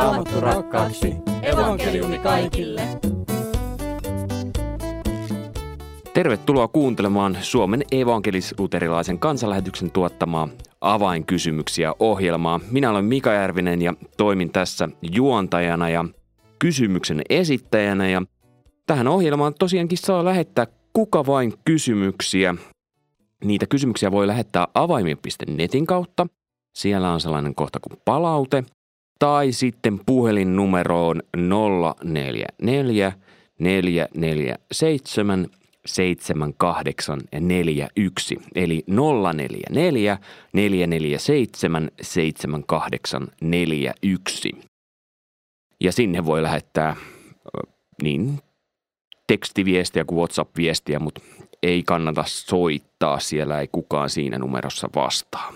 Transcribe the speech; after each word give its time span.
Raamattu 0.00 0.40
rakkaaksi. 0.40 1.14
Evankeliumi 1.42 2.18
kaikille. 2.18 2.82
Tervetuloa 6.14 6.68
kuuntelemaan 6.68 7.38
Suomen 7.40 7.82
evankelis-luterilaisen 7.92 9.18
kansanlähetyksen 9.18 9.90
tuottamaa 9.90 10.48
avainkysymyksiä 10.80 11.94
ohjelmaa. 11.98 12.60
Minä 12.70 12.90
olen 12.90 13.04
Mika 13.04 13.32
Järvinen 13.32 13.82
ja 13.82 13.94
toimin 14.16 14.52
tässä 14.52 14.88
juontajana 15.12 15.88
ja 15.88 16.04
kysymyksen 16.58 17.22
esittäjänä 17.30 18.08
ja 18.08 18.22
tähän 18.86 19.08
ohjelmaan 19.08 19.54
tosiaankin 19.58 19.98
saa 19.98 20.24
lähettää 20.24 20.66
kuka 20.92 21.26
vain 21.26 21.54
kysymyksiä. 21.64 22.54
Niitä 23.44 23.66
kysymyksiä 23.66 24.10
voi 24.10 24.26
lähettää 24.26 24.68
avaimin.netin 24.74 25.86
kautta. 25.86 26.26
Siellä 26.74 27.12
on 27.12 27.20
sellainen 27.20 27.54
kohta 27.54 27.80
kuin 27.80 28.00
palaute. 28.04 28.64
Tai 29.20 29.52
sitten 29.52 30.00
puhelinnumeroon 30.06 31.22
044 32.04 33.12
447 33.58 35.46
7841 35.86 38.36
eli 38.54 38.84
044 38.86 40.18
447 40.52 41.90
7841. 42.02 44.52
Ja 45.80 45.92
sinne 45.92 46.24
voi 46.24 46.42
lähettää 46.42 46.96
niin 48.02 48.38
tekstiviestiä 49.26 50.04
kuin 50.04 50.18
WhatsApp-viestiä, 50.18 50.98
mutta 50.98 51.20
ei 51.62 51.82
kannata 51.82 52.24
soittaa, 52.26 53.18
siellä 53.18 53.60
ei 53.60 53.68
kukaan 53.72 54.10
siinä 54.10 54.38
numerossa 54.38 54.88
vastaa. 54.94 55.52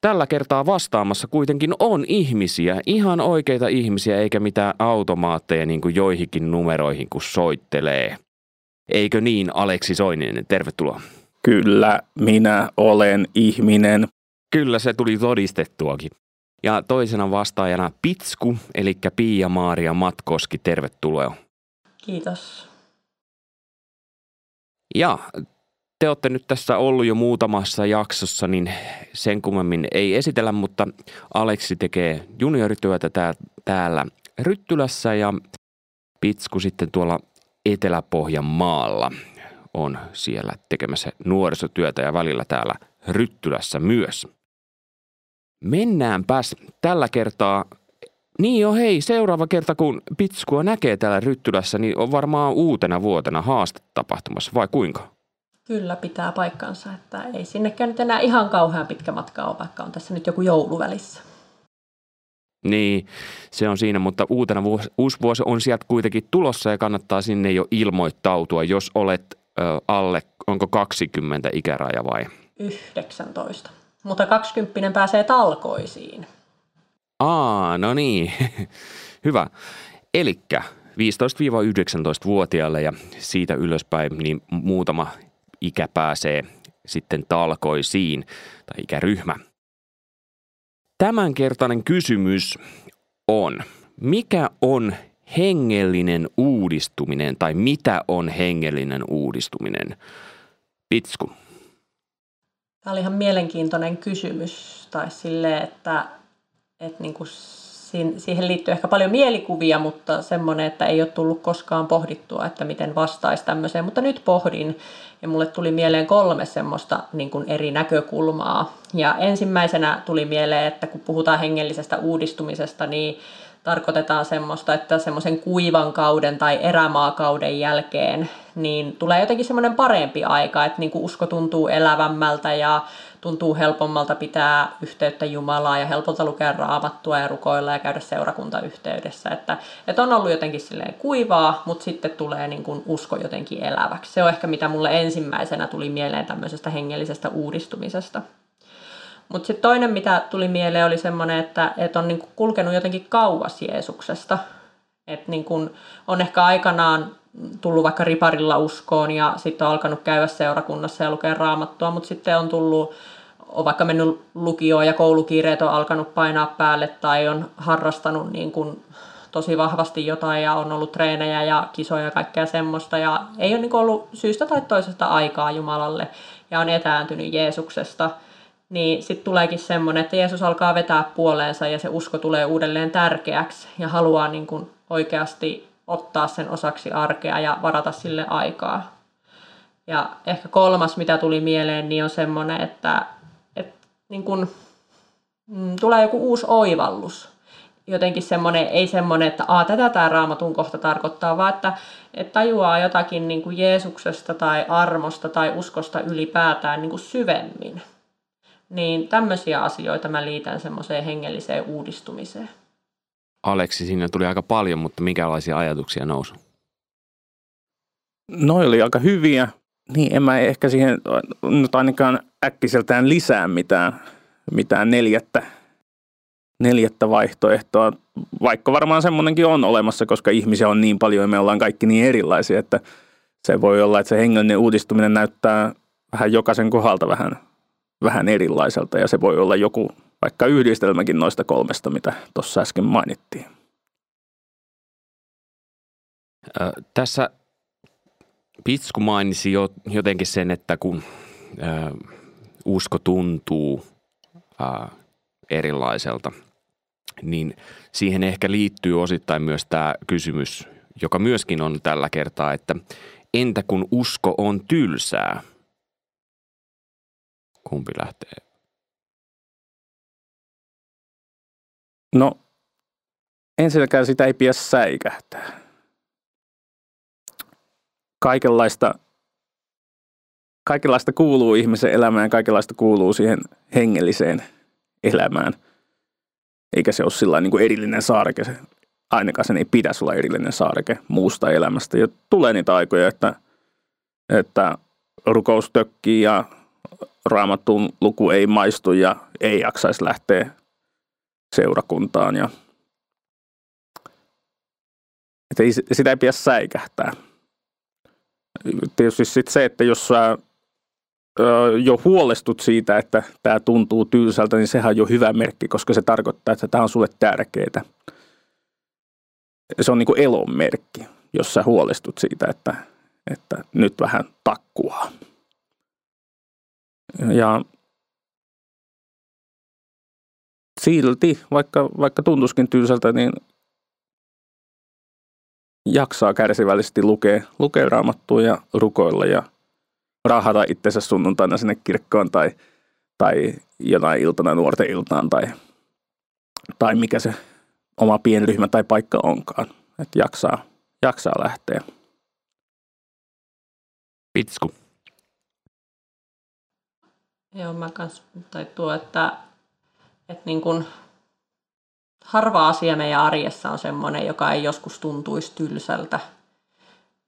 Tällä 0.00 0.26
kertaa 0.26 0.66
vastaamassa 0.66 1.28
kuitenkin 1.28 1.74
on 1.78 2.04
ihmisiä, 2.08 2.80
ihan 2.86 3.20
oikeita 3.20 3.68
ihmisiä, 3.68 4.18
eikä 4.18 4.40
mitään 4.40 4.74
automaatteja 4.78 5.66
niin 5.66 5.80
kuin 5.80 5.94
joihinkin 5.94 6.50
numeroihin, 6.50 7.06
kun 7.10 7.22
soittelee. 7.22 8.16
Eikö 8.88 9.20
niin, 9.20 9.56
Aleksi 9.56 9.94
Soininen? 9.94 10.46
Tervetuloa. 10.46 11.00
Kyllä, 11.42 12.00
minä 12.20 12.70
olen 12.76 13.28
ihminen. 13.34 14.08
Kyllä, 14.52 14.78
se 14.78 14.92
tuli 14.92 15.18
todistettuakin. 15.18 16.10
Ja 16.62 16.82
toisena 16.82 17.30
vastaajana 17.30 17.90
Pitsku, 18.02 18.56
eli 18.74 18.98
Pia-Maaria 19.16 19.94
Matkoski, 19.94 20.58
tervetuloa. 20.58 21.34
Kiitos. 22.04 22.68
Ja 24.94 25.18
te 26.00 26.08
olette 26.08 26.28
nyt 26.28 26.44
tässä 26.46 26.78
ollut 26.78 27.06
jo 27.06 27.14
muutamassa 27.14 27.86
jaksossa, 27.86 28.46
niin 28.46 28.72
sen 29.12 29.42
kummemmin 29.42 29.88
ei 29.92 30.14
esitellä, 30.14 30.52
mutta 30.52 30.88
Aleksi 31.34 31.76
tekee 31.76 32.26
juniorityötä 32.38 33.10
tää, 33.10 33.34
täällä 33.64 34.06
Ryttylässä 34.38 35.14
ja 35.14 35.34
Pitsku 36.20 36.60
sitten 36.60 36.90
tuolla 36.92 37.20
Etelä-Pohjanmaalla 37.66 39.10
on 39.74 39.98
siellä 40.12 40.52
tekemässä 40.68 41.12
nuorisotyötä 41.24 42.02
ja 42.02 42.12
välillä 42.12 42.44
täällä 42.44 42.74
Ryttylässä 43.08 43.80
myös. 43.80 44.26
Mennäänpäs 45.64 46.56
tällä 46.80 47.08
kertaa 47.08 47.64
niin 48.38 48.60
jo 48.60 48.72
hei, 48.72 49.00
seuraava 49.00 49.46
kerta 49.46 49.74
kun 49.74 50.02
Pitskua 50.16 50.62
näkee 50.62 50.96
täällä 50.96 51.20
Ryttylässä, 51.20 51.78
niin 51.78 51.98
on 51.98 52.10
varmaan 52.10 52.52
uutena 52.52 53.02
vuotena 53.02 53.42
haaste 53.42 53.80
tapahtumassa, 53.94 54.50
vai 54.54 54.68
kuinka? 54.70 55.19
Kyllä 55.70 55.96
pitää 55.96 56.32
paikkansa, 56.32 56.92
että 56.92 57.22
ei 57.34 57.44
sinnekään 57.44 57.90
nyt 57.90 58.00
enää 58.00 58.20
ihan 58.20 58.48
kauhean 58.48 58.86
pitkä 58.86 59.12
matka 59.12 59.44
ole, 59.44 59.58
vaikka 59.58 59.82
on 59.82 59.92
tässä 59.92 60.14
nyt 60.14 60.26
joku 60.26 60.42
joulu 60.42 60.78
välissä. 60.78 61.20
Niin, 62.64 63.06
se 63.50 63.68
on 63.68 63.78
siinä, 63.78 63.98
mutta 63.98 64.26
uutena 64.28 64.64
vuosi, 64.64 64.88
uusi 64.98 65.16
vuosi 65.22 65.42
on 65.46 65.60
sieltä 65.60 65.84
kuitenkin 65.88 66.28
tulossa 66.30 66.70
ja 66.70 66.78
kannattaa 66.78 67.22
sinne 67.22 67.52
jo 67.52 67.66
ilmoittautua, 67.70 68.64
jos 68.64 68.90
olet 68.94 69.38
ö, 69.60 69.62
alle, 69.88 70.22
onko 70.46 70.66
20 70.66 71.50
ikäraja 71.52 72.04
vai? 72.04 72.26
19. 72.58 73.70
Mutta 74.02 74.26
20 74.26 74.94
pääsee 74.94 75.24
talkoisiin. 75.24 76.26
Aa, 77.18 77.78
no 77.78 77.94
niin. 77.94 78.32
Hyvä. 79.24 79.46
Elikkä 80.14 80.62
15-19-vuotiaille 80.90 82.82
ja 82.82 82.92
siitä 83.18 83.54
ylöspäin 83.54 84.18
niin 84.18 84.42
muutama 84.50 85.06
ikä 85.60 85.88
pääsee 85.94 86.42
sitten 86.86 87.24
talkoisiin 87.28 88.26
tai 88.66 88.82
ikäryhmä. 88.82 89.34
Tämänkertainen 90.98 91.84
kysymys 91.84 92.58
on, 93.28 93.60
mikä 94.00 94.50
on 94.62 94.94
hengellinen 95.38 96.30
uudistuminen 96.36 97.36
tai 97.36 97.54
mitä 97.54 98.04
on 98.08 98.28
hengellinen 98.28 99.02
uudistuminen? 99.10 99.96
Pitsku. 100.88 101.32
Tämä 102.80 102.92
oli 102.92 103.00
ihan 103.00 103.12
mielenkiintoinen 103.12 103.96
kysymys, 103.96 104.88
tai 104.90 105.10
sille, 105.10 105.58
että, 105.58 106.06
että 106.80 107.02
niin 107.02 107.14
kuin 107.14 107.28
siihen 108.16 108.48
liittyy 108.48 108.72
ehkä 108.72 108.88
paljon 108.88 109.10
mielikuvia, 109.10 109.78
mutta 109.78 110.22
semmoinen, 110.22 110.66
että 110.66 110.86
ei 110.86 111.02
ole 111.02 111.10
tullut 111.10 111.42
koskaan 111.42 111.86
pohdittua, 111.86 112.46
että 112.46 112.64
miten 112.64 112.94
vastaisi 112.94 113.44
tämmöiseen. 113.44 113.84
Mutta 113.84 114.00
nyt 114.00 114.22
pohdin, 114.24 114.78
ja 115.22 115.28
mulle 115.28 115.46
tuli 115.46 115.70
mieleen 115.70 116.06
kolme 116.06 116.46
semmoista 116.46 117.00
niin 117.12 117.30
kuin 117.30 117.48
eri 117.48 117.70
näkökulmaa. 117.70 118.72
Ja 118.94 119.14
ensimmäisenä 119.18 120.02
tuli 120.06 120.24
mieleen, 120.24 120.66
että 120.66 120.86
kun 120.86 121.00
puhutaan 121.00 121.38
hengellisestä 121.38 121.98
uudistumisesta, 121.98 122.86
niin 122.86 123.18
tarkoitetaan 123.64 124.24
semmoista, 124.24 124.74
että 124.74 124.98
semmoisen 124.98 125.38
kuivan 125.38 125.92
kauden 125.92 126.38
tai 126.38 126.58
erämaakauden 126.62 127.60
jälkeen 127.60 128.30
niin 128.54 128.96
tulee 128.96 129.20
jotenkin 129.20 129.44
semmoinen 129.44 129.74
parempi 129.74 130.24
aika, 130.24 130.64
että 130.64 130.80
niin 130.80 130.90
kuin 130.90 131.04
usko 131.04 131.26
tuntuu 131.26 131.68
elävämmältä 131.68 132.54
ja 132.54 132.80
tuntuu 133.20 133.54
helpommalta 133.54 134.14
pitää 134.14 134.76
yhteyttä 134.82 135.26
Jumalaa 135.26 135.78
ja 135.78 135.86
helpolta 135.86 136.24
lukea 136.24 136.52
raamattua 136.52 137.18
ja 137.18 137.28
rukoilla 137.28 137.72
ja 137.72 137.78
käydä 137.78 138.00
seurakuntayhteydessä. 138.00 139.30
Että, 139.30 139.58
että 139.86 140.02
on 140.02 140.12
ollut 140.12 140.30
jotenkin 140.30 140.60
silleen 140.60 140.94
kuivaa, 140.94 141.62
mutta 141.66 141.84
sitten 141.84 142.10
tulee 142.10 142.48
niin 142.48 142.62
kuin 142.62 142.82
usko 142.86 143.16
jotenkin 143.16 143.64
eläväksi. 143.64 144.12
Se 144.12 144.22
on 144.22 144.28
ehkä 144.28 144.46
mitä 144.46 144.68
mulle 144.68 145.00
ensimmäisenä 145.00 145.66
tuli 145.66 145.88
mieleen 145.88 146.26
tämmöisestä 146.26 146.70
hengellisestä 146.70 147.28
uudistumisesta. 147.28 148.22
Mutta 149.28 149.46
sitten 149.46 149.62
toinen, 149.62 149.90
mitä 149.90 150.22
tuli 150.30 150.48
mieleen, 150.48 150.86
oli 150.86 150.98
semmoinen, 150.98 151.38
että, 151.38 151.74
että 151.76 151.98
on 151.98 152.08
niinku 152.08 152.28
kulkenut 152.36 152.74
jotenkin 152.74 153.06
kauas 153.08 153.62
Jeesuksesta. 153.62 154.38
Että 155.06 155.30
niinku 155.30 155.70
on 156.08 156.20
ehkä 156.20 156.44
aikanaan 156.44 157.16
tullut 157.60 157.82
vaikka 157.84 158.04
riparilla 158.04 158.58
uskoon 158.58 159.10
ja 159.10 159.34
sitten 159.36 159.66
on 159.66 159.72
alkanut 159.72 160.00
käydä 160.00 160.26
seurakunnassa 160.26 161.04
ja 161.04 161.10
lukea 161.10 161.34
raamattua, 161.34 161.90
mutta 161.90 162.06
sitten 162.06 162.38
on 162.38 162.48
tullut, 162.48 162.92
on 163.48 163.64
vaikka 163.64 163.84
mennyt 163.84 164.20
lukioon 164.34 164.86
ja 164.86 164.92
koulukiireet 164.92 165.62
on 165.62 165.68
alkanut 165.68 166.14
painaa 166.14 166.54
päälle 166.58 166.88
tai 166.88 167.28
on 167.28 167.50
harrastanut 167.56 168.32
niin 168.32 168.52
kuin 168.52 168.84
tosi 169.30 169.58
vahvasti 169.58 170.06
jotain 170.06 170.42
ja 170.42 170.54
on 170.54 170.72
ollut 170.72 170.92
treenejä 170.92 171.44
ja 171.44 171.68
kisoja 171.72 172.04
ja 172.04 172.10
kaikkea 172.10 172.46
semmoista 172.46 172.98
ja 172.98 173.22
ei 173.38 173.52
ole 173.52 173.60
niin 173.60 173.74
ollut 173.74 174.08
syystä 174.12 174.46
tai 174.46 174.60
toisesta 174.60 175.06
aikaa 175.06 175.50
Jumalalle 175.50 176.08
ja 176.50 176.60
on 176.60 176.68
etääntynyt 176.68 177.32
Jeesuksesta– 177.32 178.10
niin 178.70 179.02
sitten 179.02 179.24
tuleekin 179.24 179.58
semmoinen, 179.58 180.04
että 180.04 180.16
Jeesus 180.16 180.42
alkaa 180.42 180.74
vetää 180.74 181.10
puoleensa 181.14 181.68
ja 181.68 181.78
se 181.78 181.88
usko 181.88 182.18
tulee 182.18 182.44
uudelleen 182.44 182.90
tärkeäksi 182.90 183.68
ja 183.78 183.88
haluaa 183.88 184.28
niin 184.28 184.46
kuin 184.46 184.70
oikeasti 184.90 185.69
ottaa 185.90 186.28
sen 186.28 186.50
osaksi 186.50 186.92
arkea 186.92 187.40
ja 187.40 187.58
varata 187.62 187.92
sille 187.92 188.26
aikaa. 188.28 188.96
Ja 189.86 190.10
ehkä 190.26 190.48
kolmas, 190.48 190.96
mitä 190.96 191.18
tuli 191.18 191.40
mieleen, 191.40 191.88
niin 191.88 192.04
on 192.04 192.10
semmoinen, 192.10 192.60
että, 192.60 193.06
että 193.56 193.86
niin 194.08 194.22
kuin, 194.22 194.50
mm, 195.46 195.76
tulee 195.80 196.02
joku 196.02 196.28
uusi 196.28 196.46
oivallus. 196.48 197.28
Jotenkin 197.86 198.22
semmoinen, 198.22 198.66
ei 198.66 198.86
semmoinen, 198.86 199.28
että 199.28 199.44
Aa, 199.48 199.64
tätä 199.64 199.90
tämä 199.90 200.08
raamatun 200.08 200.54
kohta 200.54 200.78
tarkoittaa, 200.78 201.36
vaan 201.36 201.54
että, 201.54 201.72
että 202.14 202.32
tajuaa 202.32 202.78
jotakin 202.78 203.28
niin 203.28 203.42
kuin 203.42 203.58
Jeesuksesta 203.58 204.34
tai 204.34 204.64
armosta 204.68 205.28
tai 205.28 205.52
uskosta 205.56 206.00
ylipäätään 206.00 206.80
niin 206.80 206.90
kuin 206.90 207.00
syvemmin. 207.00 207.82
Niin 208.68 209.08
tämmöisiä 209.08 209.62
asioita 209.62 210.08
mä 210.08 210.24
liitän 210.24 210.60
semmoiseen 210.60 211.04
hengelliseen 211.04 211.64
uudistumiseen. 211.64 212.48
Aleksi, 213.42 213.86
siinä 213.86 214.08
tuli 214.08 214.26
aika 214.26 214.42
paljon, 214.42 214.78
mutta 214.78 215.02
minkälaisia 215.02 215.58
ajatuksia 215.58 216.06
nousi? 216.06 216.34
No 218.30 218.56
oli 218.56 218.82
aika 218.82 218.98
hyviä. 218.98 219.48
Niin, 219.96 220.16
en 220.16 220.22
mä 220.22 220.38
ehkä 220.38 220.68
siihen 220.68 220.98
nyt 221.42 221.74
ainakaan 221.74 222.20
äkkiseltään 222.44 223.08
lisää 223.08 223.48
mitään, 223.48 224.00
mitään 224.52 224.90
neljättä, 224.90 225.42
neljättä 226.62 227.10
vaihtoehtoa. 227.10 227.92
Vaikka 228.42 228.72
varmaan 228.72 229.02
semmoinenkin 229.02 229.46
on 229.46 229.64
olemassa, 229.64 230.06
koska 230.06 230.30
ihmisiä 230.30 230.68
on 230.68 230.80
niin 230.80 230.98
paljon 230.98 231.22
ja 231.22 231.28
me 231.28 231.38
ollaan 231.38 231.58
kaikki 231.58 231.86
niin 231.86 232.06
erilaisia, 232.06 232.58
että 232.58 232.80
se 233.46 233.60
voi 233.60 233.82
olla, 233.82 234.00
että 234.00 234.08
se 234.08 234.18
hengellinen 234.18 234.58
uudistuminen 234.58 235.14
näyttää 235.14 235.74
vähän 236.12 236.32
jokaisen 236.32 236.70
kohdalta 236.70 237.08
vähän 237.08 237.36
vähän 238.04 238.28
erilaiselta 238.28 238.98
ja 238.98 239.08
se 239.08 239.20
voi 239.20 239.38
olla 239.38 239.56
joku 239.56 239.90
vaikka 240.22 240.46
yhdistelmäkin 240.46 241.18
noista 241.18 241.44
kolmesta, 241.44 241.90
mitä 241.90 242.12
tuossa 242.34 242.60
äsken 242.60 242.84
mainittiin. 242.84 243.46
Ö, 246.60 246.72
tässä 246.94 247.30
Pitsku 248.64 249.00
mainitsi 249.00 249.52
jo, 249.52 249.68
jotenkin 249.86 250.26
sen, 250.26 250.50
että 250.50 250.76
kun 250.76 251.02
ö, 251.58 251.96
usko 252.64 252.98
tuntuu 252.98 253.86
ö, 254.36 254.88
erilaiselta, 255.50 256.32
niin 257.22 257.56
siihen 257.92 258.22
ehkä 258.22 258.50
liittyy 258.50 259.02
osittain 259.02 259.42
myös 259.42 259.66
tämä 259.66 259.94
kysymys, 260.06 260.68
joka 261.02 261.18
myöskin 261.18 261.62
on 261.62 261.80
tällä 261.82 262.10
kertaa, 262.10 262.52
että 262.52 262.74
entä 263.34 263.62
kun 263.62 263.88
usko 263.90 264.34
on 264.38 264.66
tylsää? 264.66 265.42
Kumpi 267.64 267.92
lähtee? 268.04 268.49
No, 272.14 272.32
ensinnäkään 273.58 274.06
sitä 274.06 274.24
ei 274.24 274.34
pidä 274.34 274.52
säikähtää. 274.52 275.60
Kaikenlaista, 278.18 278.94
kaikenlaista 280.64 281.12
kuuluu 281.12 281.54
ihmisen 281.54 281.92
elämään, 281.92 282.30
kaikenlaista 282.30 282.74
kuuluu 282.74 283.12
siihen 283.12 283.38
hengelliseen 283.74 284.42
elämään. 285.02 285.52
Eikä 286.76 286.92
se 286.92 287.02
ole 287.02 287.10
sillä 287.10 287.40
niin 287.40 287.50
kuin 287.50 287.64
erillinen 287.64 288.02
saareke. 288.02 288.42
Ainakaan 289.10 289.44
sen 289.44 289.56
ei 289.56 289.64
pitäisi 289.64 290.04
olla 290.04 290.14
erillinen 290.14 290.52
saareke 290.52 290.98
muusta 291.08 291.50
elämästä. 291.50 291.98
Ja 291.98 292.08
tulee 292.30 292.52
niitä 292.52 292.74
aikoja, 292.74 293.08
että, 293.08 293.34
että 294.28 294.78
rukous 295.26 295.70
tökkii 295.72 296.22
ja 296.22 296.44
raamatun 297.24 297.88
luku 298.00 298.30
ei 298.30 298.46
maistu 298.46 298.92
ja 298.92 299.16
ei 299.40 299.60
jaksaisi 299.60 300.04
lähteä 300.04 300.50
seurakuntaan. 301.56 302.36
Ja, 302.36 302.48
että 305.50 305.62
ei, 305.62 305.72
sitä 305.72 306.10
ei 306.10 306.16
pidä 306.16 306.32
säikähtää. 306.32 307.12
Tietysti 308.96 309.24
sitten 309.24 309.52
se, 309.52 309.64
että 309.64 309.84
jos 309.84 310.08
sä 310.08 310.38
jo 311.82 312.00
huolestut 312.04 312.60
siitä, 312.60 312.98
että 312.98 313.22
tämä 313.42 313.60
tuntuu 313.60 314.04
tylsältä, 314.04 314.56
niin 314.56 314.68
sehän 314.68 314.88
on 314.88 314.96
jo 314.96 315.06
hyvä 315.06 315.32
merkki, 315.32 315.68
koska 315.68 315.94
se 315.94 316.02
tarkoittaa, 316.02 316.52
että 316.52 316.68
tämä 316.68 316.82
on 316.82 316.88
sulle 316.88 317.06
tärkeää. 317.18 317.84
Se 319.80 319.92
on 319.92 319.98
niin 319.98 320.20
elon 320.20 320.56
merkki, 320.56 321.06
jos 321.32 321.54
sä 321.54 321.62
huolestut 321.62 322.18
siitä, 322.18 322.46
että, 322.50 322.74
että 323.30 323.64
nyt 323.72 323.94
vähän 324.00 324.24
takkuaa. 324.44 325.12
Ja 327.34 327.62
silti, 330.80 331.38
vaikka, 331.50 331.88
vaikka 331.98 332.22
tuntuskin 332.22 332.68
tylsältä, 332.70 333.12
niin 333.12 333.32
jaksaa 335.86 336.34
kärsivällisesti 336.34 337.02
lukea, 337.02 337.42
lukea 337.58 337.88
raamattua 337.88 338.42
ja 338.42 338.58
rukoilla 338.74 339.26
ja 339.26 339.42
rahata 340.24 340.64
itsensä 340.68 341.00
sunnuntaina 341.00 341.56
sinne 341.56 341.74
kirkkoon 341.74 342.30
tai, 342.30 342.50
tai 343.18 343.54
jonain 343.78 344.22
iltana 344.22 344.54
nuorten 344.54 344.90
iltaan 344.90 345.30
tai, 345.30 345.42
tai 346.78 346.94
mikä 346.94 347.18
se 347.18 347.34
oma 347.96 348.18
pienryhmä 348.18 348.68
tai 348.68 348.84
paikka 348.84 349.20
onkaan. 349.22 349.66
Että 349.98 350.18
jaksaa, 350.18 350.64
jaksaa 351.02 351.44
lähteä. 351.44 351.80
Pitsku. 354.32 354.74
Joo, 357.54 357.72
mä 357.72 357.90
kans, 357.90 358.22
tai 358.50 358.64
tuo, 358.64 358.94
että, 358.94 359.36
että 360.30 360.42
niin 360.44 360.60
kun, 360.60 360.84
harva 362.24 362.68
asia 362.68 362.96
meidän 362.96 363.20
arjessa 363.20 363.70
on 363.70 363.78
semmoinen, 363.78 364.26
joka 364.26 364.52
ei 364.52 364.62
joskus 364.62 364.98
tuntuisi 364.98 365.52
tylsältä. 365.54 366.20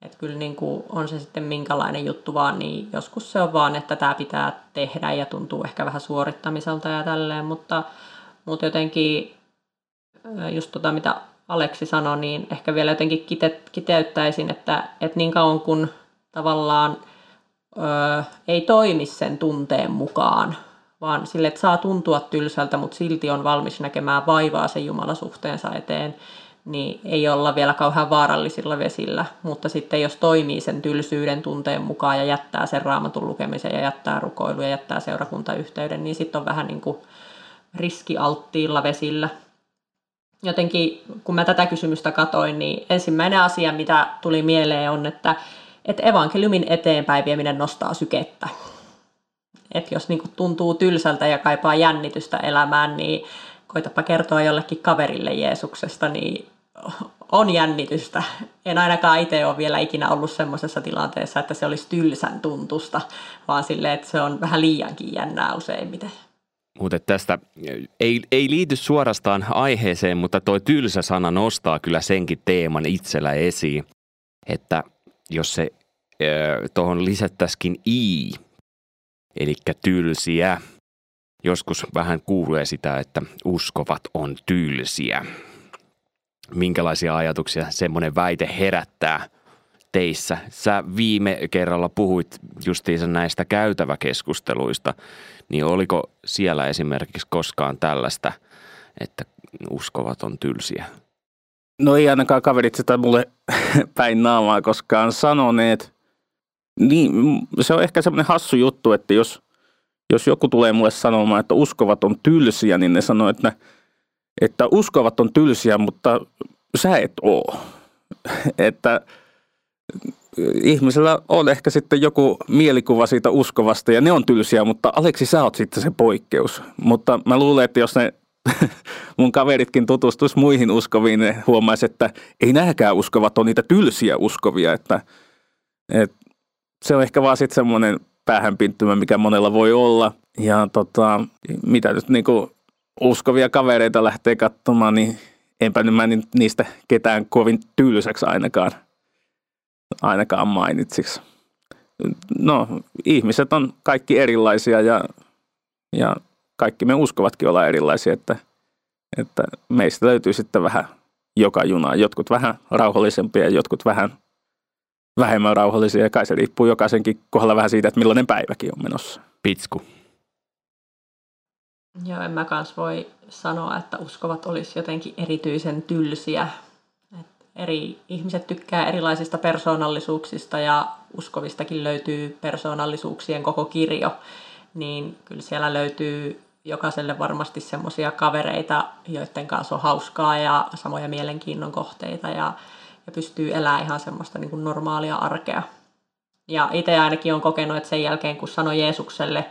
Että 0.01 0.17
kyllä 0.17 0.37
niin 0.37 0.55
kuin 0.55 0.83
on 0.89 1.07
se 1.07 1.19
sitten 1.19 1.43
minkälainen 1.43 2.05
juttu 2.05 2.33
vaan, 2.33 2.59
niin 2.59 2.89
joskus 2.93 3.31
se 3.31 3.41
on 3.41 3.53
vaan, 3.53 3.75
että 3.75 3.95
tämä 3.95 4.13
pitää 4.13 4.63
tehdä 4.73 5.13
ja 5.13 5.25
tuntuu 5.25 5.63
ehkä 5.63 5.85
vähän 5.85 6.01
suorittamiselta 6.01 6.89
ja 6.89 7.03
tälleen, 7.03 7.45
mutta, 7.45 7.83
mutta 8.45 8.65
jotenkin 8.65 9.35
just 10.51 10.71
tota, 10.71 10.91
mitä 10.91 11.21
Aleksi 11.47 11.85
sanoi, 11.85 12.17
niin 12.17 12.47
ehkä 12.51 12.75
vielä 12.75 12.91
jotenkin 12.91 13.25
kite, 13.25 13.61
kiteyttäisin, 13.71 14.49
että, 14.49 14.89
että 15.01 15.17
niin 15.17 15.31
kauan 15.31 15.59
kun 15.59 15.89
tavallaan 16.31 16.97
ö, 17.77 18.23
ei 18.47 18.61
toimi 18.61 19.05
sen 19.05 19.37
tunteen 19.37 19.91
mukaan, 19.91 20.57
vaan 21.03 21.27
sille, 21.27 21.47
että 21.47 21.59
saa 21.59 21.77
tuntua 21.77 22.19
tylsältä, 22.19 22.77
mutta 22.77 22.97
silti 22.97 23.29
on 23.29 23.43
valmis 23.43 23.79
näkemään 23.79 24.25
vaivaa 24.25 24.67
sen 24.67 24.85
Jumalasuhteensa 24.85 25.73
eteen, 25.75 26.15
niin 26.65 26.99
ei 27.05 27.29
olla 27.29 27.55
vielä 27.55 27.73
kauhean 27.73 28.09
vaarallisilla 28.09 28.79
vesillä. 28.79 29.25
Mutta 29.43 29.69
sitten 29.69 30.01
jos 30.01 30.15
toimii 30.15 30.61
sen 30.61 30.81
tylsyyden 30.81 31.41
tunteen 31.41 31.81
mukaan 31.81 32.17
ja 32.17 32.23
jättää 32.23 32.65
sen 32.65 32.81
raamatun 32.81 33.27
lukemisen 33.27 33.71
ja 33.71 33.81
jättää 33.81 34.19
rukoilu 34.19 34.61
ja 34.61 34.67
jättää 34.67 34.99
seurakuntayhteyden, 34.99 36.03
niin 36.03 36.15
sitten 36.15 36.39
on 36.39 36.45
vähän 36.45 36.67
niin 36.67 36.81
kuin 36.81 36.97
riskialttiilla 37.75 38.83
vesillä. 38.83 39.29
Jotenkin 40.43 41.03
kun 41.23 41.35
mä 41.35 41.45
tätä 41.45 41.65
kysymystä 41.65 42.11
katoin, 42.11 42.59
niin 42.59 42.85
ensimmäinen 42.89 43.39
asia, 43.39 43.71
mitä 43.71 44.07
tuli 44.21 44.41
mieleen 44.41 44.91
on, 44.91 45.05
että, 45.05 45.35
että 45.85 46.03
evankeliumin 46.03 46.65
eteenpäin 46.69 47.25
vieminen 47.25 47.57
nostaa 47.57 47.93
sykettä. 47.93 48.47
Että 49.73 49.95
jos 49.95 50.09
niin 50.09 50.21
tuntuu 50.35 50.73
tylsältä 50.73 51.27
ja 51.27 51.37
kaipaa 51.37 51.75
jännitystä 51.75 52.37
elämään, 52.37 52.97
niin 52.97 53.25
koitapa 53.67 54.03
kertoa 54.03 54.41
jollekin 54.41 54.79
kaverille 54.81 55.33
Jeesuksesta, 55.33 56.09
niin 56.09 56.45
on 57.31 57.49
jännitystä. 57.49 58.23
En 58.65 58.77
ainakaan 58.77 59.19
itse 59.19 59.45
ole 59.45 59.57
vielä 59.57 59.79
ikinä 59.79 60.09
ollut 60.09 60.31
semmoisessa 60.31 60.81
tilanteessa, 60.81 61.39
että 61.39 61.53
se 61.53 61.65
olisi 61.65 61.87
tylsän 61.89 62.39
tuntusta, 62.39 63.01
vaan 63.47 63.63
sille, 63.63 63.93
että 63.93 64.07
se 64.07 64.21
on 64.21 64.41
vähän 64.41 64.61
liiankin 64.61 65.13
jännää 65.13 65.55
useimmiten. 65.55 66.11
Mutta 66.79 66.99
tästä 66.99 67.39
ei, 67.99 68.21
ei 68.31 68.49
liity 68.49 68.75
suorastaan 68.75 69.45
aiheeseen, 69.49 70.17
mutta 70.17 70.41
tuo 70.41 70.59
tylsä 70.59 71.01
sana 71.01 71.31
nostaa 71.31 71.79
kyllä 71.79 72.01
senkin 72.01 72.41
teeman 72.45 72.85
itsellä 72.85 73.33
esiin, 73.33 73.83
että 74.47 74.83
jos 75.29 75.53
se 75.53 75.69
tuohon 76.73 77.05
lisättäisikin 77.05 77.75
i, 77.87 78.31
eli 79.39 79.55
tylsiä, 79.83 80.61
joskus 81.43 81.85
vähän 81.93 82.21
kuulee 82.21 82.65
sitä, 82.65 82.99
että 82.99 83.21
uskovat 83.45 84.01
on 84.13 84.35
tylsiä 84.45 85.25
minkälaisia 86.55 87.15
ajatuksia 87.15 87.65
semmoinen 87.69 88.15
väite 88.15 88.49
herättää 88.59 89.27
teissä. 89.91 90.37
Sä 90.49 90.83
viime 90.95 91.39
kerralla 91.51 91.89
puhuit 91.89 92.39
justiinsa 92.65 93.07
näistä 93.07 93.45
käytäväkeskusteluista, 93.45 94.93
niin 95.49 95.65
oliko 95.65 96.11
siellä 96.25 96.67
esimerkiksi 96.67 97.27
koskaan 97.29 97.77
tällaista, 97.77 98.31
että 98.99 99.25
uskovat 99.69 100.23
on 100.23 100.39
tylsiä? 100.39 100.85
No 101.81 101.95
ei 101.95 102.09
ainakaan 102.09 102.41
kaverit 102.41 102.75
sitä 102.75 102.97
mulle 102.97 103.27
päin 103.97 104.23
naamaa 104.23 104.61
koskaan 104.61 105.11
sanoneet. 105.11 105.92
Niin, 106.79 107.39
se 107.61 107.73
on 107.73 107.83
ehkä 107.83 108.01
semmoinen 108.01 108.25
hassu 108.25 108.55
juttu, 108.55 108.91
että 108.91 109.13
jos, 109.13 109.41
jos 110.13 110.27
joku 110.27 110.47
tulee 110.47 110.71
mulle 110.71 110.91
sanomaan, 110.91 111.39
että 111.39 111.53
uskovat 111.53 112.03
on 112.03 112.15
tylsiä, 112.23 112.77
niin 112.77 112.93
ne 112.93 113.01
sanoo, 113.01 113.29
että– 113.29 113.53
että 114.41 114.67
uskovat 114.71 115.19
on 115.19 115.33
tylsiä, 115.33 115.77
mutta 115.77 116.21
sä 116.77 116.97
et 116.97 117.13
oo. 117.21 117.55
että 118.57 119.01
ihmisellä 120.63 121.19
on 121.29 121.49
ehkä 121.49 121.69
sitten 121.69 122.01
joku 122.01 122.37
mielikuva 122.47 123.07
siitä 123.07 123.29
uskovasta 123.29 123.91
ja 123.91 124.01
ne 124.01 124.11
on 124.11 124.25
tylsiä, 124.25 124.63
mutta 124.63 124.93
Aleksi 124.95 125.25
sä 125.25 125.43
oot 125.43 125.55
sitten 125.55 125.83
se 125.83 125.91
poikkeus. 125.97 126.61
Mutta 126.81 127.19
mä 127.25 127.37
luulen, 127.37 127.65
että 127.65 127.79
jos 127.79 127.95
ne 127.95 128.13
mun 129.17 129.31
kaveritkin 129.31 129.85
tutustuisi 129.85 130.39
muihin 130.39 130.71
uskoviin, 130.71 131.19
ne 131.19 131.43
huomaisi, 131.47 131.85
että 131.85 132.09
ei 132.41 132.53
nämäkään 132.53 132.95
uskovat 132.95 133.37
on 133.37 133.45
niitä 133.45 133.63
tylsiä 133.63 134.17
uskovia. 134.17 134.73
Että, 134.73 135.01
että 135.93 136.15
se 136.83 136.95
on 136.95 137.03
ehkä 137.03 137.21
vaan 137.21 137.37
sitten 137.37 137.55
semmoinen 137.55 137.99
päähänpinttymä, 138.25 138.95
mikä 138.95 139.17
monella 139.17 139.53
voi 139.53 139.73
olla. 139.73 140.11
Ja 140.37 140.67
tota, 140.73 141.21
mitä 141.65 141.93
nyt 141.93 142.09
niin 142.09 142.23
kuin 142.23 142.51
uskovia 143.01 143.49
kavereita 143.49 144.03
lähtee 144.03 144.35
katsomaan, 144.35 144.93
niin 144.93 145.17
enpä 145.61 145.83
nyt 145.83 145.95
mä 145.95 146.07
niistä 146.35 146.65
ketään 146.87 147.25
kovin 147.25 147.59
tylsäksi 147.75 148.25
ainakaan, 148.25 148.71
ainakaan 150.01 150.47
mainitsiksi. 150.47 151.21
No, 152.39 152.67
ihmiset 153.05 153.53
on 153.53 153.73
kaikki 153.83 154.19
erilaisia 154.19 154.81
ja, 154.81 155.03
ja 155.95 156.15
kaikki 156.55 156.85
me 156.85 156.93
uskovatkin 156.93 157.49
olla 157.49 157.67
erilaisia, 157.67 158.13
että, 158.13 158.35
että 159.17 159.43
meistä 159.69 160.05
löytyy 160.05 160.33
sitten 160.33 160.63
vähän 160.63 160.87
joka 161.37 161.63
junaa. 161.63 161.95
Jotkut 161.95 162.29
vähän 162.29 162.55
rauhallisempia 162.71 163.43
ja 163.43 163.49
jotkut 163.49 163.85
vähän 163.85 164.17
vähemmän 165.19 165.57
rauhallisia. 165.57 166.03
Ja 166.03 166.09
kai 166.09 166.25
se 166.25 166.35
riippuu 166.35 166.65
jokaisenkin 166.65 167.19
kohdalla 167.29 167.55
vähän 167.55 167.69
siitä, 167.69 167.87
että 167.87 167.99
millainen 167.99 168.27
päiväkin 168.27 168.71
on 168.77 168.83
menossa. 168.83 169.21
Pitsku. 169.43 169.81
Joo, 172.05 172.21
en 172.21 172.31
mä 172.31 172.45
kans 172.45 172.77
voi 172.77 173.07
sanoa, 173.29 173.77
että 173.77 173.97
uskovat 173.97 174.45
olisi 174.45 174.79
jotenkin 174.79 175.13
erityisen 175.17 175.81
tylsiä. 175.81 176.47
Et 177.19 177.27
eri 177.55 177.99
ihmiset 178.09 178.47
tykkää 178.47 178.87
erilaisista 178.87 179.37
persoonallisuuksista 179.37 180.59
ja 180.59 180.87
uskovistakin 181.17 181.83
löytyy 181.83 182.37
persoonallisuuksien 182.41 183.43
koko 183.43 183.65
kirjo. 183.65 184.11
Niin 184.73 185.17
kyllä 185.25 185.41
siellä 185.41 185.73
löytyy 185.73 186.41
jokaiselle 186.65 187.19
varmasti 187.19 187.59
semmoisia 187.59 188.11
kavereita, 188.11 188.85
joiden 189.07 189.47
kanssa 189.47 189.75
on 189.75 189.81
hauskaa 189.81 190.37
ja 190.37 190.67
samoja 190.75 191.07
mielenkiinnon 191.07 191.71
kohteita 191.71 192.29
ja, 192.29 192.53
ja 193.05 193.11
pystyy 193.11 193.53
elämään 193.53 193.83
ihan 193.83 193.99
semmoista 193.99 194.39
niin 194.39 194.49
kuin 194.49 194.63
normaalia 194.63 195.15
arkea. 195.15 195.63
Ja 196.47 196.69
itse 196.73 196.99
ainakin 196.99 197.33
on 197.33 197.41
kokenut, 197.41 197.77
että 197.77 197.89
sen 197.89 198.03
jälkeen 198.03 198.37
kun 198.37 198.47
sanoi 198.47 198.79
Jeesukselle 198.79 199.45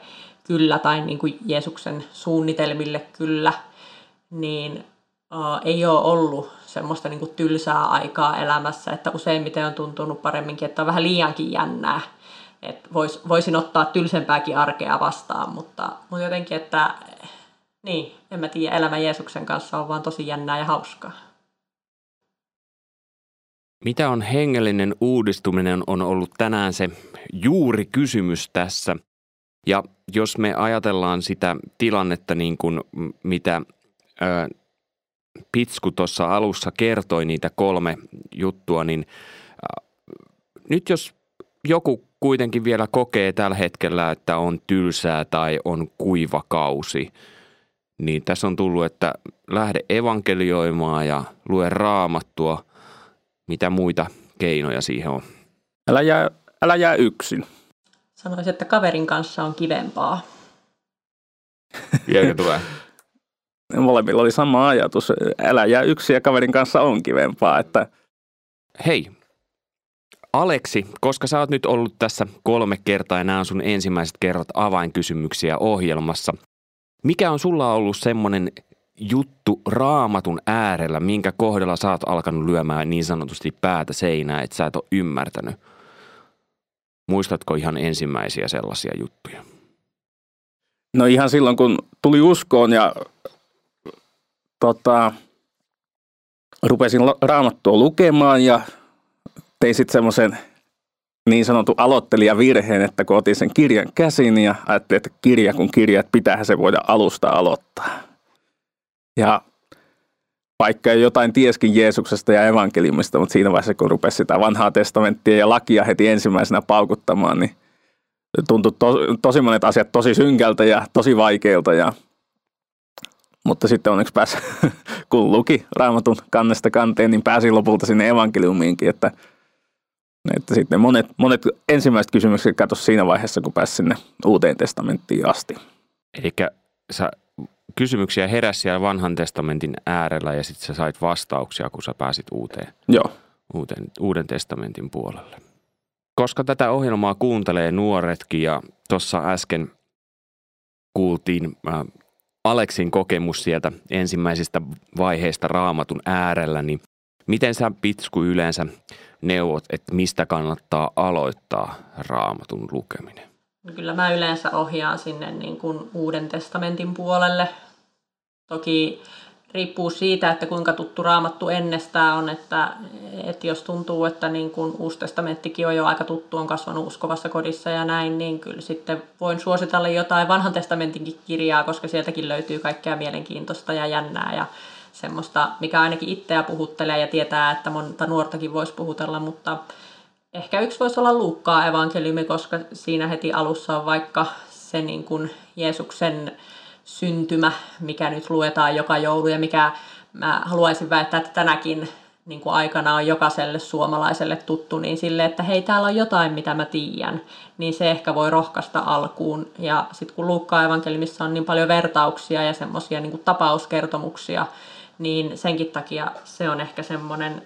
kyllä 0.44 0.78
tai 0.78 1.00
niin 1.00 1.18
kuin 1.18 1.38
Jeesuksen 1.46 2.04
suunnitelmille 2.12 2.98
kyllä, 3.12 3.52
niin 4.30 4.84
uh, 5.34 5.60
ei 5.64 5.86
ole 5.86 6.00
ollut 6.00 6.52
semmoista 6.66 7.08
niin 7.08 7.18
kuin 7.18 7.34
tylsää 7.36 7.84
aikaa 7.84 8.36
elämässä, 8.36 8.90
että 8.90 9.10
useimmiten 9.10 9.66
on 9.66 9.74
tuntunut 9.74 10.22
paremminkin, 10.22 10.66
että 10.66 10.82
on 10.82 10.86
vähän 10.86 11.02
liiankin 11.02 11.52
jännää. 11.52 12.00
Että 12.62 12.88
vois, 12.92 13.28
voisin 13.28 13.56
ottaa 13.56 13.84
tylsempääkin 13.84 14.58
arkea 14.58 15.00
vastaan, 15.00 15.50
mutta, 15.50 15.92
mutta 16.10 16.24
jotenkin, 16.24 16.56
että 16.56 16.94
niin, 17.82 18.14
en 18.30 18.40
mä 18.40 18.48
tiedä, 18.48 18.76
elämä 18.76 18.98
Jeesuksen 18.98 19.46
kanssa 19.46 19.78
on 19.78 19.88
vaan 19.88 20.02
tosi 20.02 20.26
jännää 20.26 20.58
ja 20.58 20.64
hauskaa. 20.64 21.12
Mitä 23.84 24.10
on 24.10 24.22
hengellinen 24.22 24.94
uudistuminen 25.00 25.82
on 25.86 26.02
ollut 26.02 26.30
tänään 26.38 26.72
se 26.72 26.90
juuri 27.32 27.86
kysymys 27.86 28.50
tässä. 28.52 28.96
Ja 29.66 29.82
jos 30.14 30.38
me 30.38 30.54
ajatellaan 30.54 31.22
sitä 31.22 31.56
tilannetta 31.78 32.34
niin 32.34 32.58
kuin 32.58 32.80
mitä 33.22 33.62
ö, 34.22 34.48
Pitsku 35.52 35.90
tuossa 35.90 36.36
alussa 36.36 36.72
kertoi 36.78 37.24
niitä 37.24 37.50
kolme 37.54 37.96
juttua, 38.34 38.84
niin 38.84 39.06
ö, 39.62 39.82
nyt 40.70 40.88
jos 40.88 41.14
joku 41.68 42.04
kuitenkin 42.20 42.64
vielä 42.64 42.86
kokee 42.90 43.32
tällä 43.32 43.56
hetkellä, 43.56 44.10
että 44.10 44.36
on 44.36 44.60
tylsää 44.66 45.24
tai 45.24 45.58
on 45.64 45.88
kuiva 45.98 46.42
kausi, 46.48 47.08
niin 47.98 48.24
tässä 48.24 48.46
on 48.46 48.56
tullut, 48.56 48.84
että 48.84 49.12
lähde 49.50 49.80
evankelioimaan 49.88 51.06
ja 51.06 51.24
lue 51.48 51.68
raamattua– 51.68 52.64
mitä 53.48 53.70
muita 53.70 54.06
keinoja 54.38 54.80
siihen 54.80 55.10
on? 55.10 55.22
Älä 55.90 56.02
jää, 56.02 56.30
älä 56.62 56.76
jää 56.76 56.94
yksin. 56.94 57.46
Sanoisin, 58.14 58.50
että 58.50 58.64
kaverin 58.64 59.06
kanssa 59.06 59.44
on 59.44 59.54
kivempaa. 59.54 60.22
Vieläkö 62.06 62.34
tulee? 62.34 62.60
Molemmilla 63.76 64.22
oli 64.22 64.32
sama 64.32 64.68
ajatus. 64.68 65.12
Älä 65.42 65.66
jää 65.66 65.82
yksin 65.82 66.14
ja 66.14 66.20
kaverin 66.20 66.52
kanssa 66.52 66.80
on 66.80 67.02
kivempaa. 67.02 67.58
Että... 67.58 67.86
Hei, 68.86 69.10
Aleksi, 70.32 70.86
koska 71.00 71.26
sä 71.26 71.38
oot 71.38 71.50
nyt 71.50 71.66
ollut 71.66 71.94
tässä 71.98 72.26
kolme 72.42 72.78
kertaa 72.84 73.18
ja 73.18 73.24
nämä 73.24 73.38
on 73.38 73.44
sun 73.44 73.60
ensimmäiset 73.64 74.16
kerrat 74.20 74.48
avainkysymyksiä 74.54 75.58
ohjelmassa. 75.58 76.32
Mikä 77.04 77.30
on 77.30 77.38
sulla 77.38 77.72
ollut 77.72 77.96
semmoinen 77.96 78.52
juttu 79.00 79.60
raamatun 79.68 80.40
äärellä, 80.46 81.00
minkä 81.00 81.32
kohdalla 81.36 81.76
sä 81.76 81.90
oot 81.90 82.08
alkanut 82.08 82.44
lyömään 82.44 82.90
niin 82.90 83.04
sanotusti 83.04 83.50
päätä 83.60 83.92
seinää, 83.92 84.42
että 84.42 84.56
sä 84.56 84.66
et 84.66 84.76
ole 84.76 84.84
ymmärtänyt? 84.92 85.56
Muistatko 87.08 87.54
ihan 87.54 87.76
ensimmäisiä 87.76 88.48
sellaisia 88.48 88.92
juttuja? 89.00 89.44
No 90.96 91.06
ihan 91.06 91.30
silloin, 91.30 91.56
kun 91.56 91.78
tuli 92.02 92.20
uskoon 92.20 92.72
ja 92.72 92.94
tota, 94.60 95.12
rupesin 96.62 97.00
raamattua 97.22 97.76
lukemaan 97.76 98.44
ja 98.44 98.60
tein 99.60 99.74
sitten 99.74 99.92
semmoisen 99.92 100.38
niin 101.30 101.44
sanotun 101.44 101.74
aloittelijavirheen, 101.78 102.82
että 102.82 103.04
kun 103.04 103.16
otin 103.16 103.36
sen 103.36 103.50
kirjan 103.54 103.86
käsin 103.94 104.38
ja 104.38 104.54
ajattelin, 104.66 104.96
että 104.96 105.10
kirja 105.22 105.54
kun 105.54 105.70
kirja, 105.70 106.00
että 106.00 106.12
pitäähän 106.12 106.46
se 106.46 106.58
voida 106.58 106.78
alusta 106.88 107.28
aloittaa. 107.28 108.11
Ja 109.16 109.42
vaikka 110.58 110.92
jotain 110.92 111.32
tieskin 111.32 111.74
Jeesuksesta 111.74 112.32
ja 112.32 112.46
evankeliumista, 112.46 113.18
mutta 113.18 113.32
siinä 113.32 113.52
vaiheessa, 113.52 113.74
kun 113.74 113.90
rupesi 113.90 114.16
sitä 114.16 114.40
vanhaa 114.40 114.70
testamenttia 114.70 115.36
ja 115.36 115.48
lakia 115.48 115.84
heti 115.84 116.08
ensimmäisenä 116.08 116.62
paukuttamaan, 116.62 117.38
niin 117.38 117.50
tuntui 118.48 118.72
to, 118.78 118.94
tosi 119.22 119.40
monet 119.40 119.64
asiat 119.64 119.92
tosi 119.92 120.14
synkältä 120.14 120.64
ja 120.64 120.86
tosi 120.92 121.16
vaikeilta. 121.16 121.74
Ja, 121.74 121.92
mutta 123.44 123.68
sitten 123.68 123.92
onneksi 123.92 124.12
pääsi, 124.12 124.36
kun 125.10 125.32
luki 125.32 125.66
raamatun 125.76 126.16
kannesta 126.30 126.70
kanteen, 126.70 127.10
niin 127.10 127.22
pääsi 127.22 127.50
lopulta 127.50 127.86
sinne 127.86 128.08
evankeliumiinkin, 128.08 128.88
että, 128.88 129.10
että 130.36 130.54
sitten 130.54 130.80
monet, 130.80 131.06
monet 131.16 131.42
ensimmäiset 131.68 132.10
kysymykset 132.10 132.56
katsoivat 132.56 132.84
siinä 132.84 133.06
vaiheessa, 133.06 133.40
kun 133.40 133.52
pääsi 133.52 133.76
sinne 133.76 133.94
uuteen 134.26 134.56
testamenttiin 134.56 135.28
asti. 135.28 135.54
Eli 136.18 136.32
sä 136.90 137.10
kysymyksiä 137.76 138.28
heräsi 138.28 138.60
siellä 138.60 138.80
vanhan 138.80 139.14
testamentin 139.14 139.74
äärellä 139.86 140.34
ja 140.34 140.42
sitten 140.42 140.66
sä 140.66 140.74
sait 140.74 141.00
vastauksia, 141.00 141.70
kun 141.70 141.82
sä 141.82 141.94
pääsit 141.98 142.26
uuteen, 142.32 142.72
Joo. 142.88 143.12
uuteen, 143.54 143.84
uuden 144.00 144.26
testamentin 144.26 144.90
puolelle. 144.90 145.36
Koska 146.14 146.44
tätä 146.44 146.70
ohjelmaa 146.70 147.14
kuuntelee 147.14 147.72
nuoretkin 147.72 148.42
ja 148.42 148.62
tuossa 148.88 149.32
äsken 149.32 149.70
kuultiin 150.94 151.56
äh, 151.68 151.80
Aleksin 152.44 152.90
kokemus 152.90 153.42
sieltä 153.42 153.72
ensimmäisistä 153.90 154.62
vaiheista 154.96 155.48
raamatun 155.48 156.00
äärellä, 156.06 156.62
niin 156.62 156.80
miten 157.26 157.54
sä 157.54 157.70
Pitsku 157.80 158.22
yleensä 158.22 158.66
neuvot, 159.22 159.64
että 159.70 159.94
mistä 159.94 160.26
kannattaa 160.26 160.90
aloittaa 160.96 161.74
raamatun 162.08 162.68
lukeminen? 162.72 163.31
Kyllä 163.74 163.94
mä 163.94 164.12
yleensä 164.12 164.50
ohjaan 164.50 164.98
sinne 164.98 165.30
niin 165.30 165.56
kuin 165.56 165.90
Uuden 165.94 166.28
testamentin 166.28 166.94
puolelle. 166.94 167.48
Toki 168.46 169.02
riippuu 169.54 169.90
siitä, 169.90 170.30
että 170.30 170.46
kuinka 170.46 170.72
tuttu 170.72 171.02
raamattu 171.02 171.48
ennestään 171.48 172.16
on, 172.16 172.28
että, 172.28 172.72
että 173.24 173.46
jos 173.46 173.62
tuntuu, 173.62 174.04
että 174.04 174.28
niin 174.28 174.50
kuin 174.50 174.74
Uusi 174.78 174.98
testamenttikin 174.98 175.66
on 175.66 175.76
jo 175.76 175.86
aika 175.86 176.04
tuttu, 176.04 176.36
on 176.36 176.46
kasvanut 176.46 176.86
uskovassa 176.86 177.28
kodissa 177.28 177.70
ja 177.70 177.84
näin, 177.84 178.18
niin 178.18 178.40
kyllä 178.40 178.60
sitten 178.60 179.02
voin 179.20 179.40
suositella 179.40 179.88
jotain 179.88 180.28
vanhan 180.28 180.52
testamentinkin 180.52 181.18
kirjaa, 181.26 181.64
koska 181.64 181.88
sieltäkin 181.88 182.28
löytyy 182.28 182.58
kaikkea 182.58 182.96
mielenkiintoista 182.96 183.72
ja 183.72 183.86
jännää 183.86 184.32
ja 184.36 184.46
semmoista, 184.92 185.48
mikä 185.60 185.80
ainakin 185.80 186.08
itseä 186.08 186.42
puhuttelee 186.42 186.98
ja 186.98 187.06
tietää, 187.06 187.50
että 187.50 187.70
monta 187.70 188.06
nuortakin 188.06 188.52
voisi 188.52 188.72
puhutella, 188.72 189.20
mutta 189.20 189.58
Ehkä 190.32 190.60
yksi 190.60 190.80
voisi 190.80 191.00
olla 191.00 191.12
Luukkaa 191.12 191.66
evankeliumi, 191.66 192.24
koska 192.24 192.58
siinä 192.72 193.06
heti 193.06 193.32
alussa 193.32 193.78
on 193.78 193.86
vaikka 193.86 194.26
se 194.50 194.82
niin 194.82 195.04
kuin 195.04 195.30
Jeesuksen 195.56 196.32
syntymä, 196.84 197.52
mikä 197.80 198.10
nyt 198.10 198.30
luetaan 198.30 198.76
joka 198.76 198.98
joulu 198.98 199.26
ja 199.26 199.38
mikä 199.38 199.72
mä 200.12 200.42
haluaisin 200.44 200.90
väittää, 200.90 201.20
että 201.20 201.32
tänäkin 201.32 201.88
niin 202.26 202.40
kuin 202.40 202.54
aikana 202.54 202.94
on 202.94 203.06
jokaiselle 203.06 203.58
suomalaiselle 203.58 204.36
tuttu, 204.36 204.78
niin 204.78 204.98
sille, 204.98 205.24
että 205.24 205.42
hei, 205.42 205.62
täällä 205.62 205.88
on 205.88 205.96
jotain, 205.96 206.32
mitä 206.32 206.54
mä 206.54 206.64
tiedän, 206.64 207.20
niin 207.58 207.74
se 207.74 207.90
ehkä 207.90 208.14
voi 208.14 208.30
rohkaista 208.30 208.82
alkuun. 208.86 209.46
Ja 209.58 209.86
sitten 209.92 210.16
kun 210.16 210.26
Luukkaa 210.26 210.64
evankeliumissa 210.64 211.24
on 211.24 211.34
niin 211.34 211.44
paljon 211.44 211.68
vertauksia 211.68 212.42
ja 212.42 212.52
semmoisia 212.52 213.00
niin 213.00 213.22
tapauskertomuksia, 213.24 214.46
niin 214.98 215.38
senkin 215.38 215.70
takia 215.70 216.12
se 216.24 216.50
on 216.50 216.60
ehkä 216.60 216.82
semmoinen, 216.82 217.42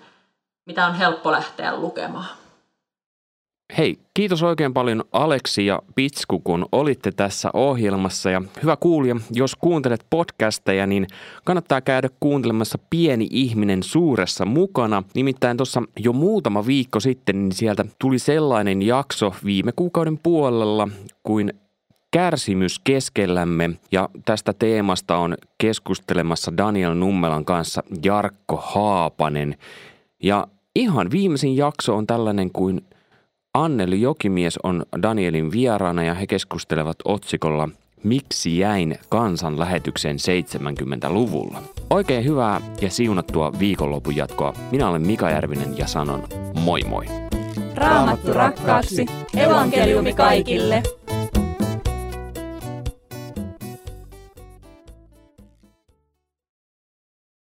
mitä 0.66 0.86
on 0.86 0.94
helppo 0.94 1.32
lähteä 1.32 1.76
lukemaan. 1.76 2.45
Hei, 3.78 3.98
kiitos 4.14 4.42
oikein 4.42 4.74
paljon 4.74 5.04
Aleksi 5.12 5.66
ja 5.66 5.82
Pitsku, 5.94 6.40
kun 6.40 6.66
olitte 6.72 7.12
tässä 7.12 7.50
ohjelmassa. 7.54 8.30
Ja 8.30 8.42
hyvä 8.62 8.76
kuulija, 8.76 9.16
jos 9.32 9.56
kuuntelet 9.56 10.06
podcasteja, 10.10 10.86
niin 10.86 11.06
kannattaa 11.44 11.80
käydä 11.80 12.08
kuuntelemassa 12.20 12.78
Pieni 12.90 13.28
ihminen 13.30 13.82
suuressa 13.82 14.44
mukana. 14.44 15.02
Nimittäin 15.14 15.56
tuossa 15.56 15.82
jo 15.98 16.12
muutama 16.12 16.66
viikko 16.66 17.00
sitten, 17.00 17.36
niin 17.36 17.52
sieltä 17.52 17.84
tuli 17.98 18.18
sellainen 18.18 18.82
jakso 18.82 19.34
viime 19.44 19.72
kuukauden 19.76 20.18
puolella 20.18 20.88
kuin 21.22 21.52
kärsimys 22.10 22.78
keskellämme 22.78 23.70
ja 23.92 24.08
tästä 24.24 24.52
teemasta 24.52 25.16
on 25.16 25.36
keskustelemassa 25.58 26.56
Daniel 26.56 26.94
Nummelan 26.94 27.44
kanssa 27.44 27.82
Jarkko 28.04 28.56
Haapanen. 28.66 29.56
Ja 30.22 30.46
ihan 30.74 31.10
viimeisin 31.10 31.56
jakso 31.56 31.96
on 31.96 32.06
tällainen 32.06 32.50
kuin– 32.52 32.80
Anneli 33.56 34.00
Jokimies 34.00 34.58
on 34.62 34.82
Danielin 35.02 35.52
vieraana 35.52 36.04
ja 36.04 36.14
he 36.14 36.26
keskustelevat 36.26 36.96
otsikolla 37.04 37.68
Miksi 38.02 38.58
jäin 38.58 38.98
kansan 39.08 39.58
lähetykseen 39.58 40.16
70-luvulla? 40.16 41.62
Oikein 41.90 42.24
hyvää 42.24 42.60
ja 42.80 42.90
siunattua 42.90 43.52
viikonlopun 43.58 44.16
jatkoa. 44.16 44.52
Minä 44.70 44.88
olen 44.88 45.06
Mika 45.06 45.30
Järvinen 45.30 45.78
ja 45.78 45.86
sanon 45.86 46.22
moi 46.64 46.80
moi. 46.88 47.06
Raamattu 47.74 48.32
rakkaaksi, 48.32 49.06
evankeliumi 49.36 50.12
kaikille. 50.12 50.82